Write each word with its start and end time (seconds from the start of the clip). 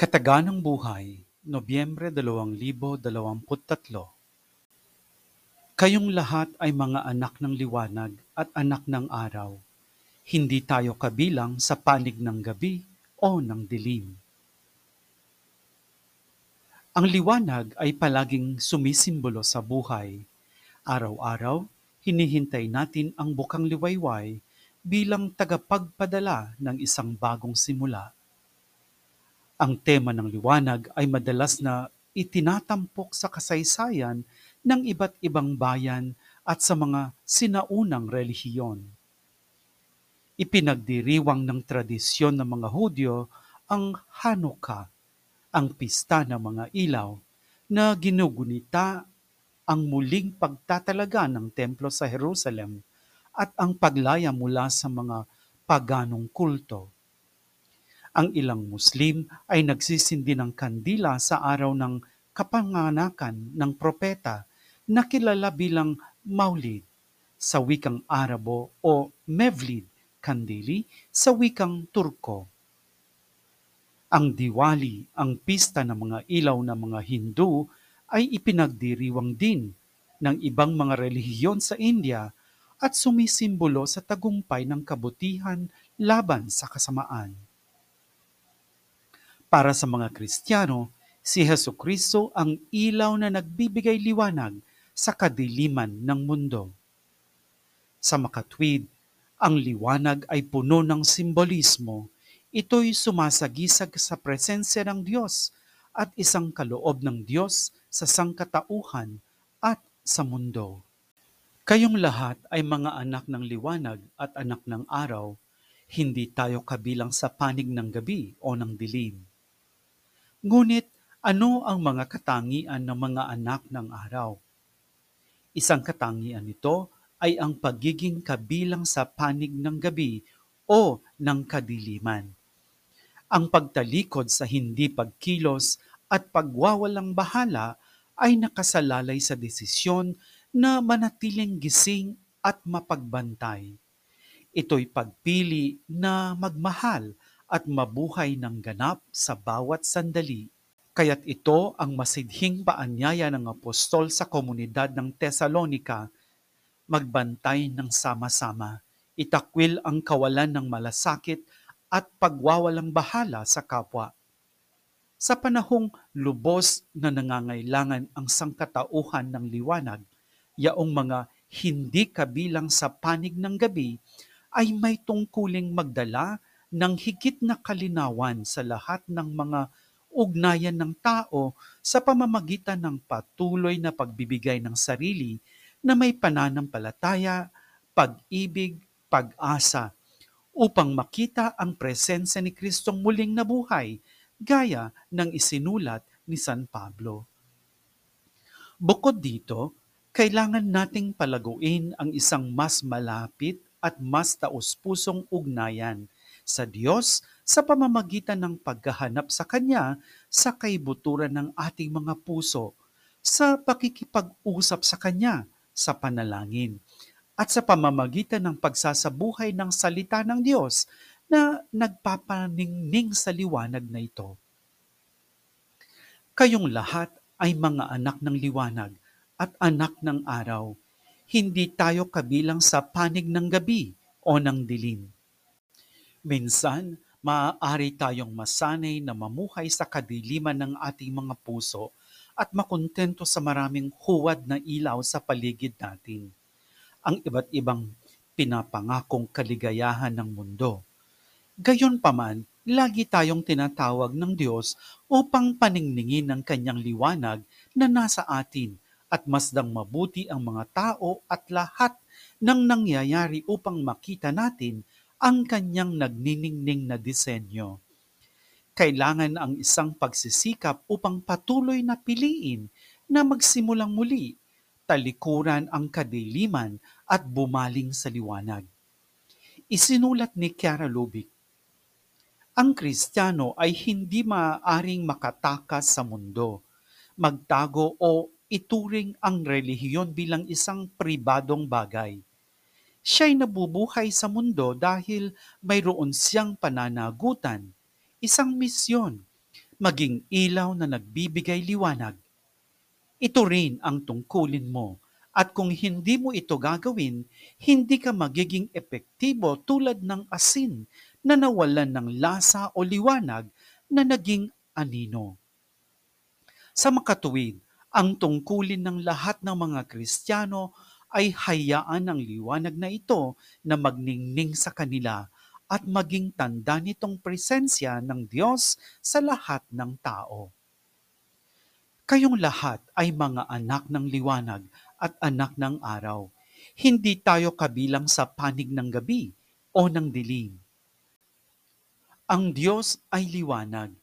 Kataganang 0.00 0.64
Buhay, 0.64 1.20
Nobyembre 1.44 2.08
2023 2.08 2.96
Kayong 5.76 6.08
lahat 6.16 6.48
ay 6.56 6.72
mga 6.72 7.04
anak 7.04 7.36
ng 7.36 7.52
liwanag 7.52 8.16
at 8.32 8.48
anak 8.56 8.80
ng 8.88 9.12
araw. 9.12 9.60
Hindi 10.24 10.64
tayo 10.64 10.96
kabilang 10.96 11.60
sa 11.60 11.76
panig 11.76 12.16
ng 12.16 12.40
gabi 12.40 12.80
o 13.20 13.44
ng 13.44 13.68
dilim. 13.68 14.16
Ang 16.96 17.04
liwanag 17.04 17.76
ay 17.76 17.92
palaging 17.92 18.56
sumisimbolo 18.56 19.44
sa 19.44 19.60
buhay. 19.60 20.24
Araw-araw, 20.80 21.68
hinihintay 22.08 22.72
natin 22.72 23.12
ang 23.20 23.36
bukang 23.36 23.68
liwayway 23.68 24.40
bilang 24.80 25.28
tagapagpadala 25.28 26.56
ng 26.56 26.80
isang 26.80 27.12
bagong 27.12 27.52
simula 27.52 28.16
ang 29.60 29.76
tema 29.76 30.16
ng 30.16 30.32
liwanag 30.32 30.88
ay 30.96 31.04
madalas 31.04 31.60
na 31.60 31.92
itinatampok 32.16 33.12
sa 33.12 33.28
kasaysayan 33.28 34.24
ng 34.64 34.80
iba't 34.88 35.20
ibang 35.20 35.52
bayan 35.52 36.16
at 36.48 36.64
sa 36.64 36.72
mga 36.72 37.12
sinaunang 37.28 38.08
relihiyon. 38.08 38.88
Ipinagdiriwang 40.40 41.44
ng 41.44 41.60
tradisyon 41.68 42.40
ng 42.40 42.48
mga 42.48 42.68
Hudyo 42.72 43.28
ang 43.68 44.00
Hanukkah, 44.24 44.88
ang 45.52 45.76
pista 45.76 46.24
ng 46.24 46.40
mga 46.40 46.64
ilaw, 46.72 47.20
na 47.68 47.92
ginugunita 48.00 49.04
ang 49.68 49.80
muling 49.84 50.40
pagtatalaga 50.40 51.28
ng 51.28 51.52
templo 51.52 51.92
sa 51.92 52.08
Jerusalem 52.08 52.80
at 53.36 53.52
ang 53.60 53.76
paglaya 53.76 54.32
mula 54.32 54.72
sa 54.72 54.88
mga 54.88 55.28
paganong 55.68 56.26
kulto 56.32 56.90
ang 58.10 58.34
ilang 58.34 58.66
Muslim 58.66 59.26
ay 59.46 59.62
nagsisindi 59.62 60.34
ng 60.34 60.50
kandila 60.54 61.14
sa 61.22 61.42
araw 61.46 61.70
ng 61.78 62.02
kapanganakan 62.34 63.54
ng 63.54 63.72
propeta 63.78 64.46
na 64.90 65.06
kilala 65.06 65.54
bilang 65.54 65.94
Maulid 66.26 66.82
sa 67.40 67.62
wikang 67.62 68.02
Arabo 68.10 68.74
o 68.82 69.14
Mevlid 69.30 69.86
Kandili 70.20 70.84
sa 71.08 71.32
wikang 71.32 71.88
Turko. 71.88 72.44
Ang 74.10 74.36
Diwali, 74.36 75.06
ang 75.16 75.38
pista 75.38 75.80
ng 75.86 75.96
mga 75.96 76.18
ilaw 76.26 76.58
ng 76.60 76.76
mga 76.76 77.00
Hindu, 77.06 77.64
ay 78.10 78.26
ipinagdiriwang 78.36 79.38
din 79.38 79.70
ng 80.20 80.36
ibang 80.44 80.74
mga 80.74 80.98
relihiyon 80.98 81.62
sa 81.62 81.78
India 81.78 82.28
at 82.82 82.92
sumisimbolo 82.92 83.86
sa 83.86 84.02
tagumpay 84.02 84.66
ng 84.66 84.82
kabutihan 84.82 85.70
laban 85.96 86.50
sa 86.50 86.66
kasamaan. 86.66 87.49
Para 89.50 89.74
sa 89.74 89.82
mga 89.82 90.14
Kristiyano, 90.14 90.94
si 91.26 91.42
Heso 91.42 91.74
Kristo 91.74 92.30
ang 92.38 92.54
ilaw 92.70 93.18
na 93.18 93.34
nagbibigay 93.34 93.98
liwanag 93.98 94.54
sa 94.94 95.10
kadiliman 95.10 95.90
ng 95.90 96.20
mundo. 96.22 96.70
Sa 97.98 98.14
makatwid, 98.14 98.86
ang 99.42 99.58
liwanag 99.58 100.22
ay 100.30 100.46
puno 100.46 100.86
ng 100.86 101.02
simbolismo. 101.02 102.06
Ito'y 102.54 102.94
sumasagisag 102.94 103.90
sa 103.98 104.14
presensya 104.14 104.86
ng 104.86 105.02
Diyos 105.02 105.50
at 105.98 106.14
isang 106.14 106.54
kaloob 106.54 107.02
ng 107.02 107.26
Diyos 107.26 107.74
sa 107.90 108.06
sangkatauhan 108.06 109.18
at 109.58 109.82
sa 110.06 110.22
mundo. 110.22 110.86
Kayong 111.66 111.98
lahat 111.98 112.38
ay 112.54 112.62
mga 112.62 113.02
anak 113.02 113.26
ng 113.26 113.42
liwanag 113.42 113.98
at 114.14 114.30
anak 114.38 114.62
ng 114.62 114.86
araw, 114.86 115.34
hindi 115.90 116.30
tayo 116.30 116.62
kabilang 116.62 117.10
sa 117.10 117.26
panig 117.26 117.66
ng 117.66 117.90
gabi 117.90 118.38
o 118.38 118.54
ng 118.54 118.78
dilim. 118.78 119.26
Ngunit 120.40 120.88
ano 121.20 121.68
ang 121.68 121.84
mga 121.84 122.08
katangian 122.08 122.80
ng 122.80 122.96
mga 122.96 123.28
anak 123.28 123.60
ng 123.68 123.92
araw? 123.92 124.40
Isang 125.52 125.84
katangian 125.84 126.48
nito 126.48 126.88
ay 127.20 127.36
ang 127.36 127.60
pagiging 127.60 128.24
kabilang 128.24 128.88
sa 128.88 129.04
panig 129.04 129.52
ng 129.52 129.76
gabi 129.76 130.24
o 130.64 131.04
ng 131.20 131.44
kadiliman. 131.44 132.32
Ang 133.28 133.52
pagtalikod 133.52 134.32
sa 134.32 134.48
hindi 134.48 134.88
pagkilos 134.88 135.76
at 136.08 136.32
pagwawalang 136.32 137.12
bahala 137.12 137.76
ay 138.16 138.40
nakasalalay 138.40 139.20
sa 139.20 139.36
desisyon 139.36 140.16
na 140.56 140.80
manatiling 140.80 141.60
gising 141.60 142.16
at 142.40 142.64
mapagbantay. 142.64 143.76
Ito'y 144.56 144.88
pagpili 144.88 145.84
na 145.84 146.32
magmahal 146.32 147.12
at 147.50 147.66
mabuhay 147.66 148.38
ng 148.38 148.62
ganap 148.62 149.02
sa 149.10 149.34
bawat 149.34 149.82
sandali. 149.82 150.46
Kaya't 150.94 151.26
ito 151.26 151.74
ang 151.74 151.98
masidhing 151.98 152.62
paanyaya 152.62 153.26
ng 153.34 153.50
apostol 153.50 154.06
sa 154.06 154.30
komunidad 154.30 154.94
ng 154.94 155.10
Tesalonika, 155.18 156.06
magbantay 156.86 157.70
ng 157.74 157.90
sama-sama, 157.90 158.82
itakwil 159.18 159.82
ang 159.82 159.98
kawalan 159.98 160.50
ng 160.54 160.66
malasakit 160.70 161.42
at 161.90 162.06
pagwawalang 162.22 162.94
bahala 162.94 163.42
sa 163.42 163.66
kapwa. 163.66 164.14
Sa 165.20 165.34
panahong 165.36 165.90
lubos 166.16 166.86
na 166.94 167.10
nangangailangan 167.12 168.08
ang 168.14 168.26
sangkatauhan 168.30 169.28
ng 169.28 169.44
liwanag, 169.50 170.00
yaong 170.54 170.90
mga 170.94 171.26
hindi 171.50 172.08
kabilang 172.08 172.70
sa 172.70 172.88
panig 172.88 173.34
ng 173.34 173.58
gabi 173.58 173.98
ay 174.54 174.70
may 174.74 174.98
tungkuling 175.02 175.70
magdala 175.74 176.38
ng 176.70 176.94
higit 176.94 177.42
na 177.42 177.58
kalinawan 177.58 178.46
sa 178.46 178.62
lahat 178.62 179.02
ng 179.10 179.28
mga 179.34 179.60
ugnayan 180.10 180.74
ng 180.74 180.94
tao 180.98 181.54
sa 181.82 182.02
pamamagitan 182.02 182.78
ng 182.78 182.98
patuloy 183.06 183.78
na 183.78 183.94
pagbibigay 183.94 184.58
ng 184.62 184.74
sarili 184.74 185.38
na 185.82 185.94
may 185.94 186.14
pananampalataya, 186.14 187.50
pag-ibig, 187.94 188.82
pag-asa, 189.10 189.94
upang 190.50 190.92
makita 190.92 191.54
ang 191.56 191.78
presensya 191.78 192.42
ni 192.42 192.50
Kristong 192.50 193.00
muling 193.00 193.32
nabuhay, 193.32 194.02
gaya 194.36 194.90
ng 195.08 195.30
isinulat 195.32 196.02
ni 196.26 196.36
San 196.36 196.66
Pablo. 196.66 197.26
Bukod 198.80 199.20
dito, 199.20 199.76
kailangan 200.10 200.64
nating 200.64 201.14
palaguin 201.14 201.94
ang 201.96 202.10
isang 202.10 202.50
mas 202.50 202.82
malapit 202.82 203.62
at 203.80 203.96
mas 204.02 204.36
taus-pusong 204.36 205.24
ugnayan 205.30 206.10
sa 206.50 206.66
Diyos 206.66 207.22
sa 207.46 207.62
pamamagitan 207.62 208.38
ng 208.42 208.58
paghahanap 208.58 209.30
sa 209.30 209.46
Kanya 209.46 209.98
sa 210.26 210.50
kaibuturan 210.54 211.30
ng 211.30 211.48
ating 211.54 211.90
mga 211.94 212.18
puso, 212.26 212.74
sa 213.22 213.54
pakikipag-usap 213.54 214.82
sa 214.82 214.98
Kanya 214.98 215.46
sa 215.70 215.94
panalangin, 215.94 216.82
at 217.38 217.54
sa 217.54 217.62
pamamagitan 217.62 218.42
ng 218.42 218.56
pagsasabuhay 218.58 219.54
ng 219.54 219.70
salita 219.70 220.26
ng 220.26 220.42
Diyos 220.42 220.90
na 221.30 221.62
nagpapaningning 221.70 223.14
sa 223.14 223.30
liwanag 223.30 223.86
na 223.86 224.02
ito. 224.02 224.34
Kayong 226.34 226.70
lahat 226.74 227.14
ay 227.38 227.54
mga 227.54 227.86
anak 227.94 228.18
ng 228.18 228.36
liwanag 228.36 228.92
at 229.38 229.54
anak 229.62 229.94
ng 230.02 230.26
araw. 230.26 230.74
Hindi 231.30 231.70
tayo 231.72 232.10
kabilang 232.10 232.58
sa 232.58 232.82
panig 232.82 233.24
ng 233.30 233.46
gabi 233.46 233.94
o 234.20 234.36
ng 234.36 234.66
dilim 234.66 235.08
Minsan, 236.20 237.00
maaari 237.24 237.96
tayong 237.96 238.28
masanay 238.28 239.00
na 239.00 239.16
mamuhay 239.16 239.72
sa 239.72 239.88
kadiliman 239.88 240.52
ng 240.52 240.72
ating 240.76 241.16
mga 241.16 241.32
puso 241.40 241.96
at 242.36 242.52
makontento 242.52 243.24
sa 243.24 243.40
maraming 243.40 243.88
huwad 244.04 244.44
na 244.44 244.60
ilaw 244.60 245.00
sa 245.00 245.16
paligid 245.16 245.72
natin. 245.80 246.28
Ang 247.00 247.24
iba't 247.24 247.48
ibang 247.56 247.96
pinapangakong 248.36 249.32
kaligayahan 249.32 250.12
ng 250.12 250.28
mundo. 250.28 250.84
Gayon 251.56 251.96
paman, 251.96 252.44
lagi 252.68 253.08
tayong 253.08 253.40
tinatawag 253.40 254.12
ng 254.12 254.36
Diyos 254.36 254.76
upang 255.08 255.56
paningningin 255.56 256.28
ng 256.28 256.44
kanyang 256.44 256.84
liwanag 256.84 257.40
na 257.72 257.88
nasa 257.88 258.28
atin 258.28 258.76
at 259.08 259.24
masdang 259.24 259.72
mabuti 259.72 260.28
ang 260.28 260.44
mga 260.44 260.64
tao 260.68 261.24
at 261.26 261.48
lahat 261.48 261.96
ng 262.44 262.60
nangyayari 262.68 263.40
upang 263.48 263.80
makita 263.80 264.30
natin 264.30 264.84
ang 265.20 265.44
kanyang 265.44 266.00
nagniningning 266.00 266.88
na 266.88 266.96
disenyo. 266.96 267.76
Kailangan 268.72 269.36
ang 269.36 269.52
isang 269.60 269.92
pagsisikap 269.92 270.88
upang 270.88 271.20
patuloy 271.20 271.84
na 271.84 272.00
piliin 272.00 272.72
na 273.04 273.20
magsimulang 273.20 273.92
muli, 273.92 274.40
talikuran 274.88 275.68
ang 275.68 275.92
kadiliman 275.92 276.80
at 277.04 277.28
bumaling 277.28 277.92
sa 277.92 278.08
liwanag. 278.08 278.64
Isinulat 279.68 280.32
ni 280.40 280.56
Chiara 280.56 280.88
Lubick, 280.88 281.28
ang 282.56 282.72
Kristiyano 282.72 283.52
ay 283.60 283.76
hindi 283.76 284.24
maaaring 284.24 285.04
makatakas 285.04 286.00
sa 286.00 286.00
mundo, 286.00 286.64
magtago 287.20 287.92
o 288.00 288.32
ituring 288.48 289.12
ang 289.20 289.44
relihiyon 289.44 290.16
bilang 290.16 290.48
isang 290.48 290.88
pribadong 290.96 291.68
bagay 291.68 292.24
siya'y 293.00 293.36
nabubuhay 293.36 294.12
sa 294.12 294.28
mundo 294.28 294.76
dahil 294.76 295.32
mayroon 295.64 296.12
siyang 296.12 296.56
pananagutan, 296.56 297.72
isang 298.20 298.52
misyon, 298.54 299.24
maging 299.80 300.20
ilaw 300.28 300.76
na 300.76 300.84
nagbibigay 300.84 301.64
liwanag. 301.64 302.16
Ito 303.20 303.44
rin 303.48 303.80
ang 303.80 304.04
tungkulin 304.04 304.68
mo 304.68 305.00
at 305.30 305.54
kung 305.54 305.70
hindi 305.70 306.18
mo 306.18 306.34
ito 306.34 306.58
gagawin, 306.58 307.22
hindi 307.62 307.96
ka 308.02 308.10
magiging 308.10 308.66
epektibo 308.74 309.56
tulad 309.62 310.02
ng 310.02 310.26
asin 310.28 310.84
na 311.22 311.38
nawalan 311.38 311.86
ng 311.86 312.08
lasa 312.18 312.68
o 312.74 312.82
liwanag 312.82 313.46
na 313.86 314.02
naging 314.02 314.50
anino. 314.74 315.38
Sa 316.74 316.90
makatuwid, 316.90 317.62
ang 317.90 318.14
tungkulin 318.14 318.82
ng 318.82 318.98
lahat 319.02 319.42
ng 319.42 319.54
mga 319.54 319.80
Kristiyano 319.90 320.70
ay 321.10 321.34
hayaan 321.34 322.06
ang 322.06 322.20
liwanag 322.22 322.74
na 322.78 322.86
ito 322.90 323.34
na 323.66 323.74
magningning 323.74 324.54
sa 324.54 324.70
kanila 324.70 325.26
at 325.70 325.86
maging 325.86 326.34
tanda 326.34 326.82
nitong 326.82 327.18
presensya 327.18 328.02
ng 328.02 328.26
Diyos 328.26 328.74
sa 328.98 329.22
lahat 329.22 329.62
ng 329.70 329.94
tao. 330.02 330.50
Kayong 332.10 332.42
lahat 332.42 332.82
ay 332.98 333.14
mga 333.14 333.46
anak 333.46 333.86
ng 333.86 334.10
liwanag 334.10 334.66
at 334.98 335.14
anak 335.22 335.54
ng 335.54 335.78
araw. 335.78 336.26
Hindi 336.74 337.14
tayo 337.22 337.54
kabilang 337.54 338.10
sa 338.10 338.26
panig 338.26 338.66
ng 338.66 338.90
gabi 338.90 339.30
o 339.70 339.86
ng 339.86 340.10
dilim. 340.10 340.58
Ang 342.26 342.50
Diyos 342.50 342.98
ay 343.14 343.30
liwanag 343.30 343.94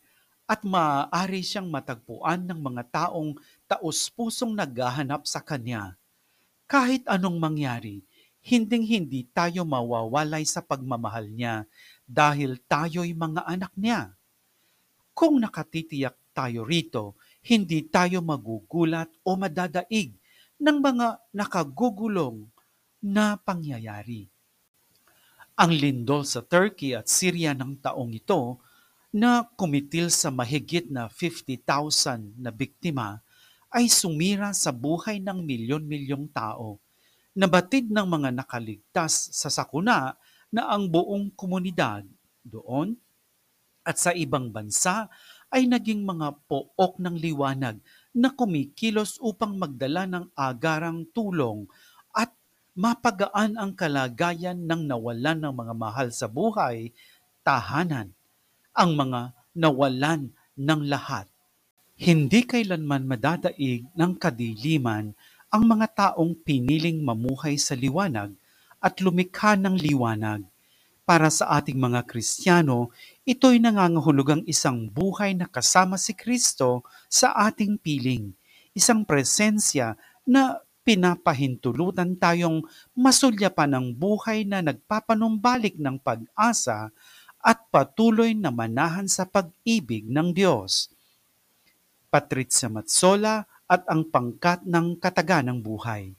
at 0.48 0.64
maaari 0.64 1.44
siyang 1.44 1.68
matagpuan 1.68 2.48
ng 2.48 2.60
mga 2.64 2.84
taong 2.88 3.36
taos-pusong 3.68 4.56
naghahanap 4.56 5.28
sa 5.28 5.44
Kanya 5.44 6.00
kahit 6.68 7.08
anong 7.08 7.40
mangyari, 7.40 8.04
hinding-hindi 8.44 9.28
tayo 9.32 9.64
mawawalay 9.64 10.44
sa 10.44 10.60
pagmamahal 10.60 11.32
niya 11.32 11.64
dahil 12.04 12.60
tayo'y 12.68 13.16
mga 13.16 13.44
anak 13.48 13.72
niya. 13.80 14.16
Kung 15.16 15.40
nakatitiyak 15.40 16.16
tayo 16.36 16.68
rito, 16.68 17.18
hindi 17.48 17.88
tayo 17.88 18.20
magugulat 18.20 19.10
o 19.24 19.40
madadaig 19.40 20.14
ng 20.60 20.78
mga 20.78 21.24
nakagugulong 21.32 22.46
na 23.02 23.40
pangyayari. 23.40 24.28
Ang 25.58 25.72
lindol 25.74 26.22
sa 26.22 26.46
Turkey 26.46 26.94
at 26.94 27.10
Syria 27.10 27.58
ng 27.58 27.82
taong 27.82 28.14
ito 28.14 28.62
na 29.10 29.48
kumitil 29.58 30.14
sa 30.14 30.30
mahigit 30.30 30.86
na 30.94 31.10
50,000 31.10 32.38
na 32.38 32.54
biktima 32.54 33.24
ay 33.72 33.92
sumira 33.92 34.56
sa 34.56 34.72
buhay 34.72 35.20
ng 35.20 35.44
milyon-milyong 35.44 36.32
tao. 36.32 36.80
Nabatid 37.38 37.92
ng 37.92 38.08
mga 38.08 38.34
nakaligtas 38.34 39.30
sa 39.36 39.52
sakuna 39.52 40.18
na 40.50 40.72
ang 40.72 40.88
buong 40.88 41.30
komunidad 41.36 42.08
doon 42.42 42.96
at 43.84 44.00
sa 44.00 44.12
ibang 44.16 44.50
bansa 44.52 45.08
ay 45.48 45.64
naging 45.68 46.04
mga 46.04 46.36
pook 46.48 47.00
ng 47.00 47.16
liwanag 47.16 47.80
na 48.12 48.34
kumikilos 48.34 49.16
upang 49.24 49.56
magdala 49.56 50.04
ng 50.10 50.26
agarang 50.36 51.08
tulong 51.16 51.64
at 52.12 52.34
mapagaan 52.76 53.56
ang 53.56 53.72
kalagayan 53.72 54.60
ng 54.68 54.90
nawalan 54.90 55.40
ng 55.40 55.54
mga 55.54 55.74
mahal 55.78 56.08
sa 56.12 56.28
buhay, 56.28 56.92
tahanan, 57.48 58.12
ang 58.76 58.92
mga 58.98 59.32
nawalan 59.56 60.34
ng 60.58 60.82
lahat 60.90 61.30
hindi 61.98 62.46
kailanman 62.46 63.10
madadaig 63.10 63.90
ng 63.98 64.14
kadiliman 64.22 65.18
ang 65.50 65.64
mga 65.66 66.14
taong 66.14 66.38
piniling 66.46 67.02
mamuhay 67.02 67.58
sa 67.58 67.74
liwanag 67.74 68.38
at 68.78 69.02
lumikha 69.02 69.58
ng 69.58 69.74
liwanag. 69.74 70.46
Para 71.10 71.34
sa 71.34 71.58
ating 71.58 71.82
mga 71.82 72.06
Kristiyano, 72.06 72.94
ito'y 73.26 73.58
nangangahulugang 73.58 74.46
isang 74.46 74.86
buhay 74.86 75.34
na 75.34 75.50
kasama 75.50 75.98
si 75.98 76.14
Kristo 76.14 76.86
sa 77.10 77.34
ating 77.34 77.82
piling, 77.82 78.30
isang 78.78 79.02
presensya 79.02 79.98
na 80.22 80.62
pinapahintulutan 80.86 82.14
tayong 82.14 82.62
masulyapan 82.94 83.74
ng 83.74 83.86
buhay 83.98 84.46
na 84.46 84.62
nagpapanumbalik 84.62 85.82
ng 85.82 85.98
pag-asa 85.98 86.94
at 87.42 87.58
patuloy 87.74 88.38
na 88.38 88.54
manahan 88.54 89.10
sa 89.10 89.26
pag-ibig 89.26 90.06
ng 90.06 90.30
Diyos. 90.30 90.94
Patrizia 92.08 92.72
Matsola 92.72 93.44
at 93.68 93.84
ang 93.92 94.08
pangkat 94.08 94.64
ng 94.64 94.96
kataganang 94.98 95.60
buhay. 95.60 96.16